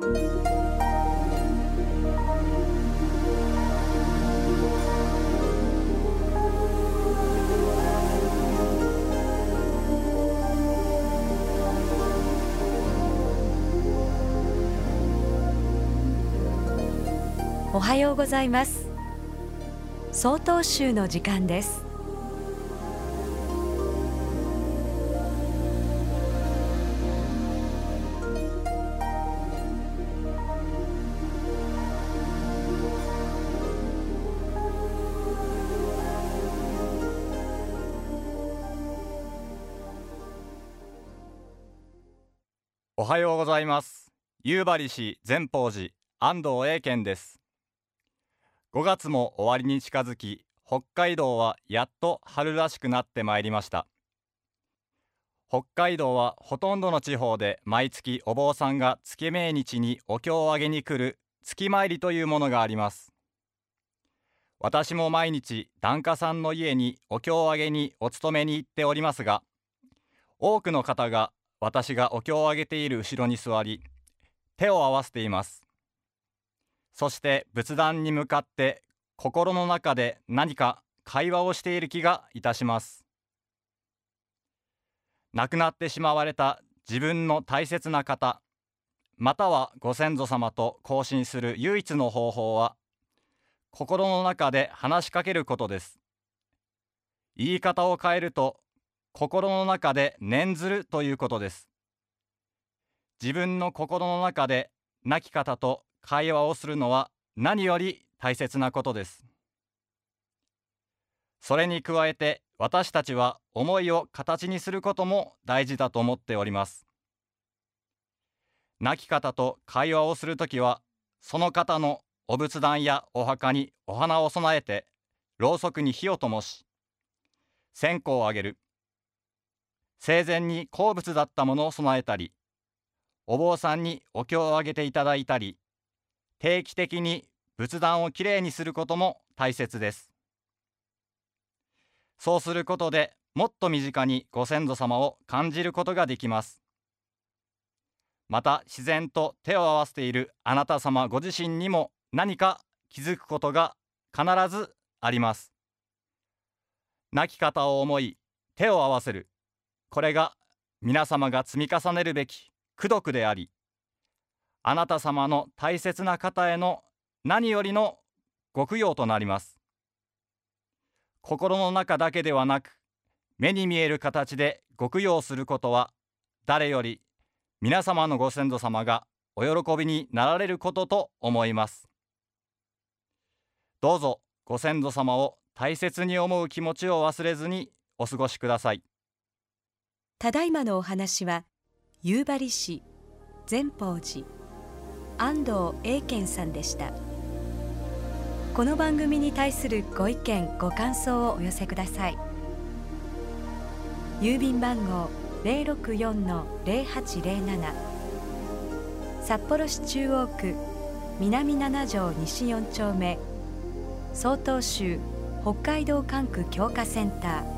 [17.80, 18.86] はようございます。
[20.12, 21.87] 総統集の時間です。
[43.00, 44.10] おはようございます。
[44.42, 47.38] 夕張市善宝寺安藤英健です。
[48.74, 53.86] 5月も終わりに近づき北海道はやっと春らしくなってまいりました。
[55.48, 63.12] 北海道はほとんどの地方で毎月お坊さんが月命日にお経をあげに来る月参りというものがあります。
[64.58, 69.44] 私も毎日檀家さんの家にお経をあげにお勤めに行っておりますが
[70.40, 71.30] 多くの方が
[71.60, 73.82] 私がお経をあげている後ろに座り
[74.56, 75.62] 手を合わせています。
[76.92, 78.82] そして仏壇に向かって
[79.16, 83.04] 心の中で何か会話をしている気がいたします。
[85.32, 88.40] 亡くなってしまわれた自分の大切な方
[89.16, 92.76] またはご先祖様と交信する唯一の方法は
[93.70, 95.98] 心の中で話しかけることです。
[97.36, 98.60] 言い方を変えると
[99.18, 101.68] 心の中で念ずるということです。
[103.20, 104.70] 自分の心の中で
[105.04, 109.26] 亡き方と会話をするのは何より大切なことです。
[111.40, 116.86] それに加えて私たちは思いを形にすることも大事だと思っております。
[118.78, 120.80] 亡き方と会話をするときは
[121.20, 124.86] その方のお仏壇やお墓にお花を供えて
[125.38, 126.66] ろうそくに火を灯し
[127.74, 128.58] 線香をあげる。
[129.98, 132.32] 生前に好物だったものを備えたり
[133.26, 135.58] お坊さんにお経をあげていただいたり
[136.38, 137.28] 定期的に
[137.58, 140.10] 仏壇をきれいにすることも大切です。
[142.18, 146.62] そうすることでもっと身近にご先祖様を感じることができます。
[148.28, 153.74] また自然と手を合わせているあなた様ご自身にも何か気づくことが
[154.16, 155.52] 必ずあります。
[157.12, 158.16] 亡き方を思い
[158.56, 159.28] 手を合わせる。
[159.90, 160.34] これが
[160.82, 163.50] 皆様が積み重ねるべき功徳であり
[164.62, 166.82] あなた様の大切な方への
[167.24, 167.98] 何よりの
[168.52, 169.58] ご供養となります。
[171.22, 172.78] 心の中だけではなく
[173.38, 175.90] 目に見える形でご供養することは
[176.46, 177.00] 誰より
[177.60, 179.06] 皆様のご先祖様が
[179.36, 181.88] お喜びになられることと思います。
[183.80, 188.82] どうぞご先祖様を大切に思う気持ちを忘れずにお過ごしください。
[190.20, 191.44] ただいまのお話は
[192.02, 192.82] 夕張市
[193.46, 194.26] 善宝寺
[195.16, 196.90] 安藤英健さんでした。
[198.52, 202.18] この番組に対するご意見ご感想をお寄せください。
[204.20, 205.08] 郵便番号
[205.44, 207.72] 064-0807
[209.22, 210.56] 札幌市中央区
[211.20, 213.20] 南七条西4丁目
[214.14, 214.98] 曹洞州
[215.42, 217.57] 北海道管区強化センター。